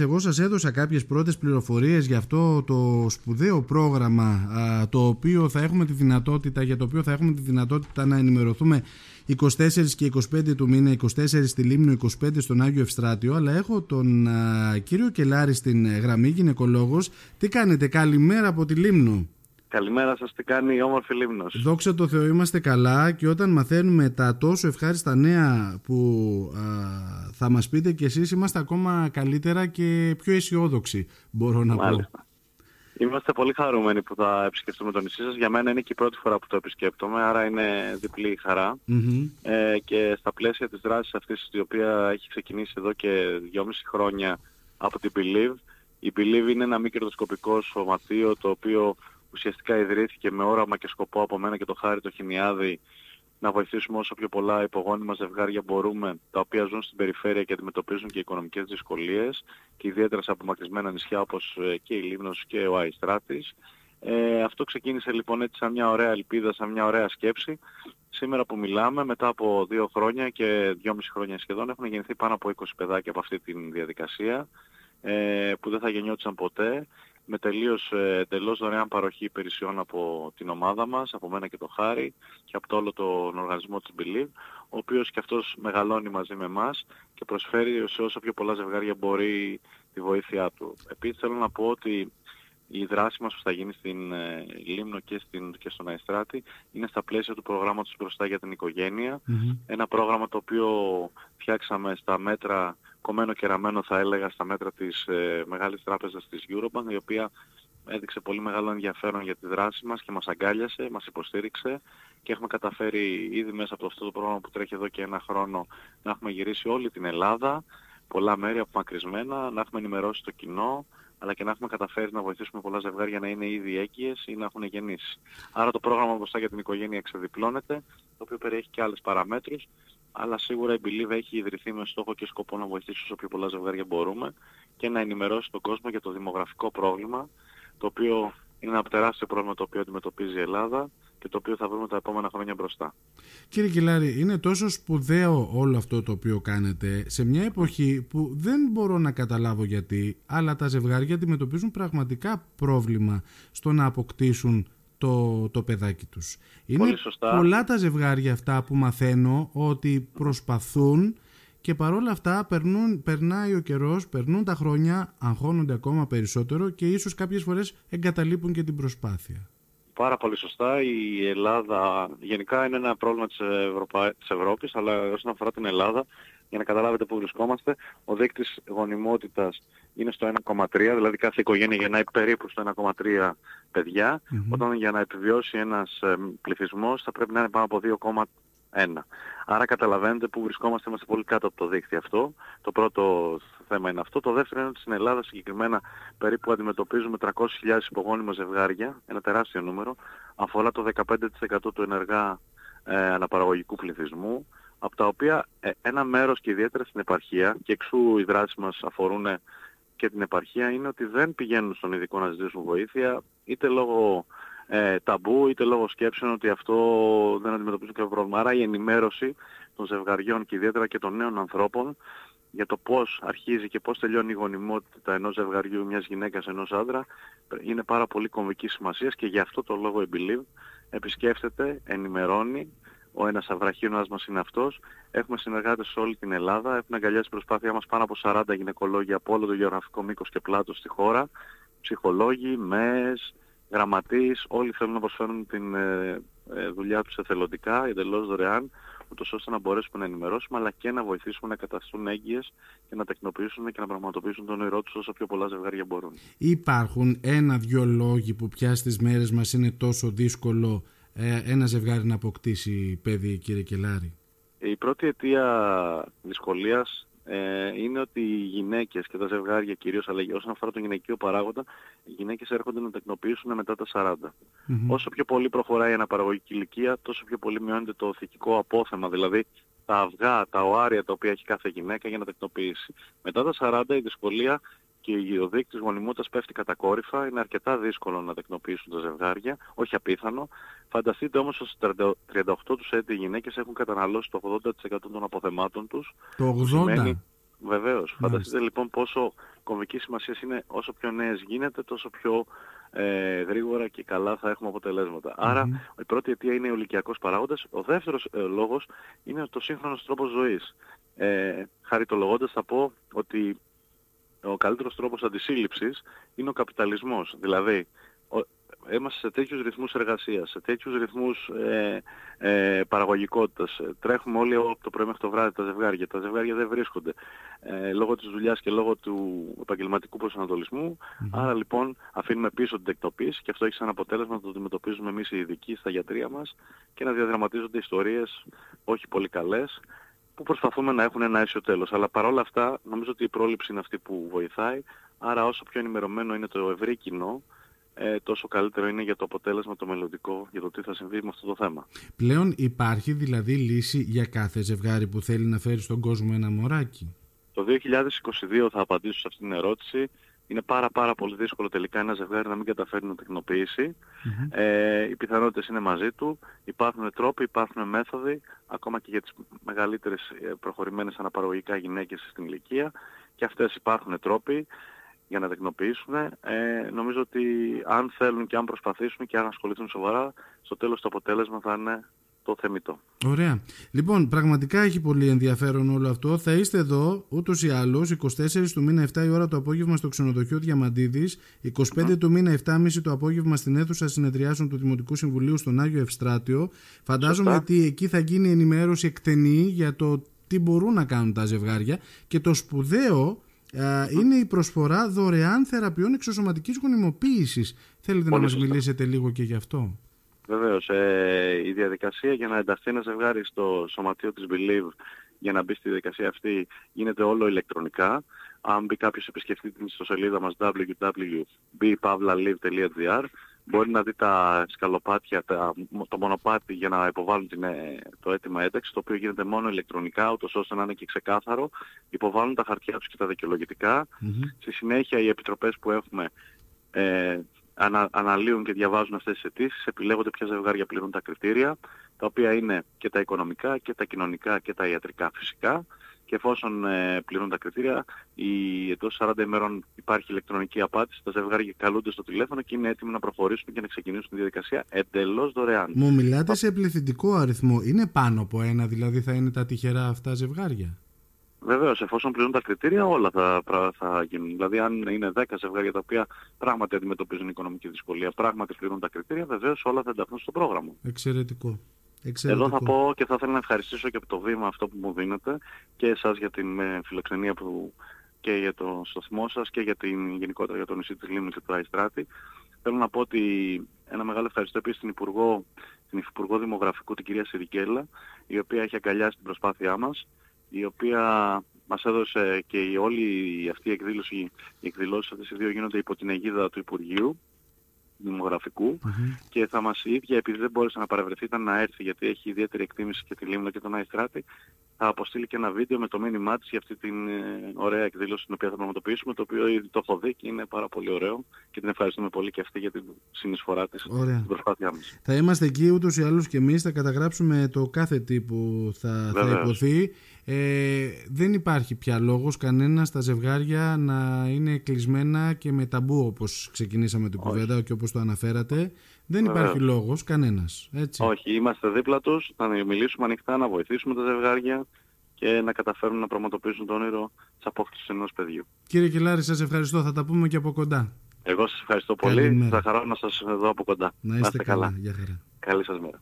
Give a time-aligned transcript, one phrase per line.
[0.00, 4.48] Εγώ σας έδωσα κάποιες πρώτες πληροφορίες για αυτό το σπουδαίο πρόγραμμα
[4.90, 8.82] το οποίο θα έχουμε τη δυνατότητα, για το οποίο θα έχουμε τη δυνατότητα να ενημερωθούμε
[9.36, 9.46] 24
[9.96, 14.28] και 25 του μήνα, 24 στη Λίμνο, 25 στον Άγιο Ευστράτιο αλλά έχω τον
[14.82, 17.10] κύριο Κελάρη στην γραμμή γυναικολόγος.
[17.38, 19.26] Τι κάνετε, καλημέρα από τη Λίμνο.
[19.74, 21.62] Καλημέρα σας, τι κάνει η όμορφη Λίμνος.
[21.62, 25.96] Δόξα τω Θεώ είμαστε καλά και όταν μαθαίνουμε τα τόσο ευχάριστα νέα που
[27.32, 32.08] θα μας πείτε και εσείς είμαστε ακόμα καλύτερα και πιο αισιόδοξοι μπορώ να πω.
[32.98, 35.36] Είμαστε πολύ χαρούμενοι που θα επισκεφτούμε το νησί σας.
[35.36, 38.38] Για μένα είναι και η πρώτη φορά που το επισκέπτομαι, άρα είναι διπλή
[39.42, 44.38] Ε, και στα πλαίσια της δράσης αυτής, η οποία έχει ξεκινήσει εδώ και δυόμιση χρόνια
[44.76, 45.54] από την Believe.
[45.98, 48.96] Η Believe είναι ένα μη κερδοσκοπικό σωματείο το οποίο
[49.34, 52.80] ουσιαστικά ιδρύθηκε με όραμα και σκοπό από μένα και το Χάρη το Χιμιάδη
[53.38, 58.08] να βοηθήσουμε όσο πιο πολλά υπογόνιμα ζευγάρια μπορούμε, τα οποία ζουν στην περιφέρεια και αντιμετωπίζουν
[58.08, 59.44] και οικονομικές δυσκολίες
[59.76, 63.54] και ιδιαίτερα σε απομακρυσμένα νησιά όπως ε, και η Λίμνος και ο Αϊστράτης.
[64.00, 67.58] Ε, αυτό ξεκίνησε λοιπόν έτσι σαν μια ωραία ελπίδα, σαν μια ωραία σκέψη.
[68.10, 72.50] Σήμερα που μιλάμε, μετά από δύο χρόνια και δυόμιση χρόνια σχεδόν, έχουν γεννηθεί πάνω από
[72.56, 74.48] 20 παιδάκια από αυτή τη διαδικασία,
[75.02, 76.86] ε, που δεν θα γεννιόντουσαν ποτέ
[77.24, 81.66] με τελείως ε, εντελώς δωρεάν παροχή υπηρεσιών από την ομάδα μας, από μένα και το
[81.66, 84.28] Χάρη και από το όλο τον οργανισμό της Believe,
[84.68, 88.94] ο οποίος και αυτός μεγαλώνει μαζί με εμάς και προσφέρει σε όσο πιο πολλά ζευγάρια
[88.94, 89.60] μπορεί
[89.94, 90.76] τη βοήθειά του.
[90.88, 92.12] Επίσης θέλω να πω ότι
[92.68, 96.86] η δράση μας που θα γίνει στην ε, Λίμνο και, στην, και στον Αϊστράτη είναι
[96.86, 99.20] στα πλαίσια του προγράμματος μπροστά για την οικογενεια
[99.66, 100.68] Ένα πρόγραμμα το οποίο
[101.36, 106.44] φτιάξαμε στα μέτρα κομμένο και ραμμένο θα έλεγα στα μέτρα της ε, μεγάλης τράπεζας της
[106.48, 107.30] Eurobank η οποία
[107.86, 111.80] έδειξε πολύ μεγάλο ενδιαφέρον για τη δράση μας και μας αγκάλιασε, μας υποστήριξε
[112.22, 115.66] και έχουμε καταφέρει ήδη μέσα από αυτό το πρόγραμμα που τρέχει εδώ και ένα χρόνο
[116.02, 117.64] να έχουμε γυρίσει όλη την Ελλάδα,
[118.08, 120.86] πολλά μέρη απομακρυσμένα, να έχουμε ενημερώσει το κοινό,
[121.18, 124.44] αλλά και να έχουμε καταφέρει να βοηθήσουμε πολλά ζευγάρια να είναι ήδη έγκυες ή να
[124.44, 125.20] έχουν γεννήσεις.
[125.52, 127.74] Άρα το πρόγραμμα μπροστά για την οικογένεια εξεδιπλώνεται,
[128.18, 129.68] το οποίο περιέχει και άλλες παραμέτρους,
[130.12, 133.48] αλλά σίγουρα η Believe έχει ιδρυθεί με στόχο και σκοπό να βοηθήσει όσο πιο πολλά
[133.48, 134.34] ζευγάρια μπορούμε
[134.76, 137.28] και να ενημερώσει τον κόσμο για το δημογραφικό πρόβλημα,
[137.78, 140.90] το οποίο είναι ένα τεράστιο πρόβλημα το οποίο αντιμετωπίζει η Ελλάδα
[141.24, 142.94] και το οποίο θα βρούμε τα επόμενα χρόνια μπροστά.
[143.48, 148.68] Κύριε Κιλάρη, είναι τόσο σπουδαίο όλο αυτό το οποίο κάνετε σε μια εποχή που δεν
[148.70, 154.66] μπορώ να καταλάβω γιατί, αλλά τα ζευγάρια αντιμετωπίζουν πραγματικά πρόβλημα στο να αποκτήσουν
[154.98, 156.36] το, το παιδάκι τους.
[156.66, 161.16] Είναι πολλά τα ζευγάρια αυτά που μαθαίνω ότι προσπαθούν
[161.60, 167.14] και παρόλα αυτά περνούν, περνάει ο καιρός, περνούν τα χρόνια, αγχώνονται ακόμα περισσότερο και ίσως
[167.14, 169.48] κάποιες φορές εγκαταλείπουν και την προσπάθεια.
[169.94, 170.82] Πάρα πολύ σωστά.
[170.82, 174.14] Η Ελλάδα γενικά είναι ένα πρόβλημα της, Ευρωπα...
[174.18, 176.06] της Ευρώπης, αλλά όσον αφορά την Ελλάδα,
[176.48, 179.62] για να καταλάβετε πού βρισκόμαστε, ο δείκτης γονιμότητας
[179.94, 183.30] είναι στο 1,3, δηλαδή κάθε οικογένεια γεννάει περίπου στο 1,3
[183.70, 187.80] παιδιά, όταν για να επιβιώσει ένας ε, πληθυσμός θα πρέπει να είναι πάνω από
[188.74, 188.92] 2,1.
[189.46, 192.34] Άρα καταλαβαίνετε που βρισκόμαστε, είμαστε πολύ κάτω από το δίκτυο αυτό.
[192.60, 194.20] Το πρώτο θέμα είναι αυτό.
[194.20, 195.80] Το δεύτερο είναι ότι στην Ελλάδα συγκεκριμένα
[196.18, 197.30] περίπου αντιμετωπίζουμε 300.000
[197.90, 199.96] υπογόνιμα ζευγάρια, ένα τεράστιο νούμερο,
[200.34, 201.16] αφορά το 15%
[201.74, 202.38] του ενεργά
[202.84, 204.46] ε, αναπαραγωγικού πληθυσμού,
[204.78, 208.80] από τα οποία ε, ένα μέρος και ιδιαίτερα στην επαρχία, και εξού οι δράσεις μας
[208.82, 209.26] αφορούν
[209.96, 214.26] και την επαρχία, είναι ότι δεν πηγαίνουν στον ειδικό να ζητήσουν βοήθεια, είτε λόγω
[214.66, 216.74] ε, ταμπού, είτε λόγω σκέψεων ότι αυτό
[217.42, 218.40] δεν αντιμετωπίζουν κάποιο πρόβλημα.
[218.40, 219.34] Άρα η ενημέρωση
[219.76, 221.96] των ζευγαριών και ιδιαίτερα και των νέων ανθρώπων
[222.50, 227.06] για το πώς αρχίζει και πώς τελειώνει η γονιμότητα ενός ζευγαριού, μιας γυναίκας, ενός άντρα,
[227.62, 230.44] είναι πάρα πολύ κομβικής σημασίας και γι' αυτό το λόγο η Believe
[230.90, 232.72] επισκέφτεται, ενημερώνει,
[233.12, 234.80] ο ένας αβραχίωνας μας είναι αυτός.
[235.10, 239.32] Έχουμε συνεργάτες σε όλη την Ελλάδα, έχουμε αγκαλιάσει προσπάθειά μας πάνω από 40 γυναικολόγια από
[239.32, 241.28] όλο το γεωγραφικό μήκος και πλάτος στη χώρα,
[241.80, 243.34] ψυχολόγοι, ΜΕΣ,
[243.70, 246.22] γραμματείς, όλοι θέλουν να προσφέρουν την ε,
[246.54, 248.70] ε, δουλειά τους εθελοντικά, εντελώς δωρεάν,
[249.08, 252.52] ούτως ώστε να μπορέσουμε να ενημερώσουμε αλλά και να βοηθήσουμε να καταστούν έγκυες
[252.88, 256.12] και να τεκνοποιήσουν και να πραγματοποιήσουν τον όνειρό τους όσο πιο πολλά ζευγάρια μπορούν.
[256.38, 260.82] Υπάρχουν ένα-δυο λόγοι που πια στις μέρες μας είναι τόσο δύσκολο
[261.14, 264.12] ε, ένα ζευγάρι να αποκτήσει παιδί κύριε Κελάρη;
[264.58, 265.44] Η πρώτη αιτία
[266.22, 271.16] δυσκολίας ε, είναι ότι οι γυναίκες και τα ζευγάρια κυρίως, αλλά όσον αφορά τον γυναικείο
[271.16, 271.64] παράγοντα,
[272.04, 274.14] οι γυναίκες έρχονται να τεκνοποιήσουν μετά τα 40.
[274.88, 279.46] Όσο πιο πολύ προχωράει η αναπαραγωγική ηλικία, τόσο πιο πολύ μειώνεται το θετικό απόθεμα, δηλαδή
[279.84, 282.94] τα αυγά, τα οάρια τα οποία έχει κάθε γυναίκα για να τεκνοποιήσει.
[283.22, 284.60] Μετά τα 40 η δυσκολία
[285.04, 290.48] και ο δείκτης γονιμότητας πέφτει κατακόρυφα, είναι αρκετά δύσκολο να τεκνοποιήσουν τα ζευγάρια, όχι απίθανο.
[290.88, 291.90] Φανταστείτε όμως ότι στις
[292.32, 296.14] 38 τους έτη οι γυναίκες έχουν καταναλώσει το 80% των αποθεμάτων τους.
[296.36, 297.16] Το 80%?
[297.58, 298.16] Βεβαίως.
[298.20, 302.44] Φανταστείτε λοιπόν πόσο κομβική σημασία είναι όσο πιο νέες γίνεται, τόσο πιο
[302.90, 304.72] ε, γρήγορα και καλά θα έχουμε
[305.36, 305.68] Άρα
[306.00, 307.66] η πρώτη αιτία είναι ο ηλικιακός παράγοντας.
[307.70, 308.88] Ο δεύτερος ε, λόγος
[309.24, 310.74] είναι το σύγχρονος τρόπος ζωής.
[311.16, 313.56] Ε, χαριτολογώντας θα πω ότι
[314.44, 316.02] ο καλύτερος τρόπος αντισύλληψης
[316.34, 317.36] είναι ο καπιταλισμός.
[317.40, 317.86] Δηλαδή,
[318.92, 322.02] είμαστε σε τέτοιους ρυθμούς εργασίας, σε τέτοιους ρυθμούς ε,
[322.38, 323.80] ε, παραγωγικότητας.
[324.00, 326.06] Τρέχουμε όλοι από το πρωί μέχρι το βράδυ τα ζευγάρια.
[326.06, 327.12] Τα ζευγάρια δεν βρίσκονται
[327.60, 330.98] ε, λόγω της δουλειάς και λόγω του επαγγελματικού προσανατολισμού.
[331.30, 335.30] Άρα λοιπόν αφήνουμε πίσω την τεκτοποίηση και αυτό έχει σαν αποτέλεσμα να το αντιμετωπίζουμε εμείς
[335.30, 336.56] οι ειδικοί στα γιατρία μας
[336.94, 338.44] και να διαδραματίζονται ιστορίες
[338.84, 339.80] όχι πολύ καλές
[340.34, 341.92] που προσπαθούμε να έχουν ένα αίσιο τέλος.
[341.92, 344.82] Αλλά παρόλα αυτά νομίζω ότι η πρόληψη είναι αυτή που βοηθάει.
[345.18, 347.42] Άρα όσο πιο ενημερωμένο είναι το ευρύ κοινό,
[347.94, 351.28] ε, τόσο καλύτερο είναι για το αποτέλεσμα το μελλοντικό, για το τι θα συμβεί με
[351.28, 351.86] αυτό το θέμα.
[352.16, 357.14] Πλέον υπάρχει δηλαδή λύση για κάθε ζευγάρι που θέλει να φέρει στον κόσμο ένα μωράκι;
[357.52, 360.10] Το 2022 θα απαντήσω σε αυτήν την ερώτηση.
[360.46, 363.96] Είναι πάρα πάρα πολύ δύσκολο τελικά ένα ζευγάρι να μην καταφέρει να τεχνοποιήσει.
[364.50, 366.38] Ε, οι πιθανότητες είναι μαζί του.
[366.64, 369.32] Υπάρχουν τρόποι, υπάρχουν μέθοδοι, ακόμα και για τις
[369.64, 372.92] μεγαλύτερες ε, προχωρημένες αναπαραγωγικά γυναίκες στην ηλικία.
[373.34, 374.66] Και αυτές υπάρχουν τρόποι
[375.28, 376.14] για να τεκνοποιήσουν.
[376.14, 376.30] Ε,
[376.92, 377.44] νομίζω ότι
[377.86, 380.32] αν θέλουν και αν προσπαθήσουν και αν ασχοληθούν σοβαρά,
[380.62, 382.04] στο τέλος το αποτέλεσμα θα είναι
[382.44, 382.98] το θεμητό.
[383.26, 383.60] Ωραία.
[383.90, 386.38] Λοιπόν, πραγματικά έχει πολύ ενδιαφέρον όλο αυτό.
[386.38, 390.08] Θα είστε εδώ ούτως ή άλλως 24 του μήνα 7 η ώρα το απόγευμα στο
[390.08, 391.38] ξενοδοχείο Διαμαντίδης,
[391.96, 396.70] 25 του μήνα 7.30 το απόγευμα στην αίθουσα συνεδριάσεων του Δημοτικού Συμβουλίου στον Άγιο Ευστράτιο.
[397.02, 401.98] Φαντάζομαι ότι εκεί θα γίνει ενημέρωση εκτενή για το τι μπορούν να κάνουν τα ζευγάρια
[402.26, 403.38] και το σπουδαίο
[404.20, 407.74] είναι η προσφορά δωρεάν θεραπείων εξωσωματικής γονιμοποίησης.
[408.00, 409.98] Θέλετε να μας μιλήσετε λίγο και γι' αυτό;
[410.46, 410.88] Βεβαίως.
[410.88, 414.88] Ε, η διαδικασία για να ενταχθεί ένα ζευγάρι στο σωματείο της Believe
[415.38, 418.22] για να μπει στη διαδικασία αυτή γίνεται όλο ηλεκτρονικά.
[418.60, 423.24] Αν μπει κάποιος επισκεφτεί την ιστοσελίδα μας www.bpavlalive.gr
[423.64, 425.44] μπορεί να δει τα σκαλοπάτια,
[426.08, 430.32] το μονοπάτι για να υποβάλουν την, ε, το αίτημα ένταξη, το οποίο γίνεται μόνο ηλεκτρονικά,
[430.32, 431.70] ούτως ώστε να είναι και ξεκάθαρο.
[432.10, 434.06] Υποβάλλουν τα χαρτιά τους και τα δικαιολογητικά.
[434.58, 436.28] Στη συνέχεια οι επιτροπές που έχουμε
[436.90, 437.40] ε,
[437.74, 441.76] ανα, αναλύουν και διαβάζουν αυτές τις αιτήσεις, επιλέγονται ποια ζευγάρια πληρούν τα κριτήρια,
[442.18, 445.84] τα οποία είναι και τα οικονομικά και τα κοινωνικά και τα ιατρικά φυσικά
[446.24, 448.04] και εφόσον ε, πληρούν τα κριτήρια,
[448.34, 453.12] η, εντός 40 ημέρων υπάρχει ηλεκτρονική απάντηση, τα ζευγάρια καλούνται στο τηλέφωνο και είναι έτοιμοι
[453.12, 455.92] να προχωρήσουν και να ξεκινήσουν τη διαδικασία εντελώς δωρεάν.
[455.94, 457.80] Μου μιλάτε σε πληθυντικό αριθμό.
[457.82, 460.98] Είναι πάνω από ένα, δηλαδή θα είναι τα τυχερά αυτά ζευγάρια;
[461.64, 463.62] Βεβαίως, εφόσον πληρούν τα κριτήρια, όλα θα,
[463.96, 464.48] θα γίνουν.
[464.48, 466.26] Δηλαδή, αν είναι 10 ζευγάρια τα οποία
[466.58, 470.92] πράγματι αντιμετωπίζουν οικονομική δυσκολία, πράγματι πληρούν τα κριτήρια, βεβαίως όλα θα ενταχθούν στο πρόγραμμα.
[471.02, 471.78] Εξαιρετικό.
[472.22, 472.66] Εξαιρετικό.
[472.66, 475.12] Εδώ θα πω και θα ήθελα να ευχαριστήσω και από το βήμα αυτό που μου
[475.12, 475.58] δίνετε
[475.96, 477.92] και εσάς για την ε, φιλοξενία που
[478.40, 481.60] και για το σταθμό σας και για την γενικότερα για το νησί της Λίμνης και
[481.66, 482.26] του Αϊστράτη.
[482.82, 483.40] Θέλω να πω ότι
[484.08, 485.64] ένα μεγάλο ευχαριστώ επίσης στην Υπουργό,
[486.10, 488.08] την Υπουργό Δημογραφικού, την κυρία Σιρικέλα,
[488.46, 490.26] η οποία έχει αγκαλιάσει την προσπάθειά μας,
[490.78, 491.22] η οποία
[491.86, 494.36] μας έδωσε και η όλη αυτή η εκδήλωση,
[494.80, 497.38] οι εκδηλώσεις αυτές οι δύο γίνονται υπό την αιγίδα του Υπουργείου
[498.16, 498.98] δημογραφικου
[499.48, 502.50] και θα μας η ίδια επειδή δεν μπόρεσε να παρευρεθεί ήταν να έρθει γιατί έχει
[502.50, 504.44] ιδιαίτερη εκτίμηση και τη Λίμνο και τον Αϊστράτη
[504.96, 508.44] θα αποστείλει και ένα βίντεο με το μήνυμά της για αυτή την ε, ωραία εκδήλωση
[508.44, 511.44] την οποία θα πραγματοποιήσουμε το οποίο ήδη το έχω δει και είναι πάρα πολύ ωραίο
[511.70, 515.18] και την ευχαριστούμε πολύ και αυτή για την συνεισφορά της στην προσπάθειά μας.
[515.22, 519.32] Θα είμαστε εκεί ούτως ή άλλως και εμείς θα καταγράψουμε το κάθε τι που θα,
[519.34, 520.10] θα υποθεί
[520.44, 526.68] ε, δεν υπάρχει πια λόγος κανένας στα ζευγάρια να είναι κλεισμένα και με ταμπού όπως
[526.72, 528.92] ξεκινήσαμε την κουβέντα και όπως το αναφέρατε.
[529.26, 530.88] Δεν υπάρχει λόγος κανένας.
[530.92, 531.22] Έτσι.
[531.22, 534.86] Όχι, είμαστε δίπλα τους, θα μιλήσουμε ανοιχτά, να βοηθήσουμε τα ζευγάρια
[535.34, 538.66] και να καταφέρουν να πραγματοποιήσουν το όνειρο της απόκτησης ενός παιδιού.
[538.86, 540.02] Κύριε Κελάρη, σας ευχαριστώ.
[540.02, 541.12] Θα τα πούμε και από κοντά.
[541.42, 542.68] Εγώ σας ευχαριστώ πολύ.
[542.70, 544.12] Θα χαρώ να σας δω από κοντά.
[544.20, 544.86] Να είστε, καλά.
[544.86, 544.98] καλά.
[544.98, 545.40] Γεια χαρά.
[545.58, 546.20] Καλή σας μέρα.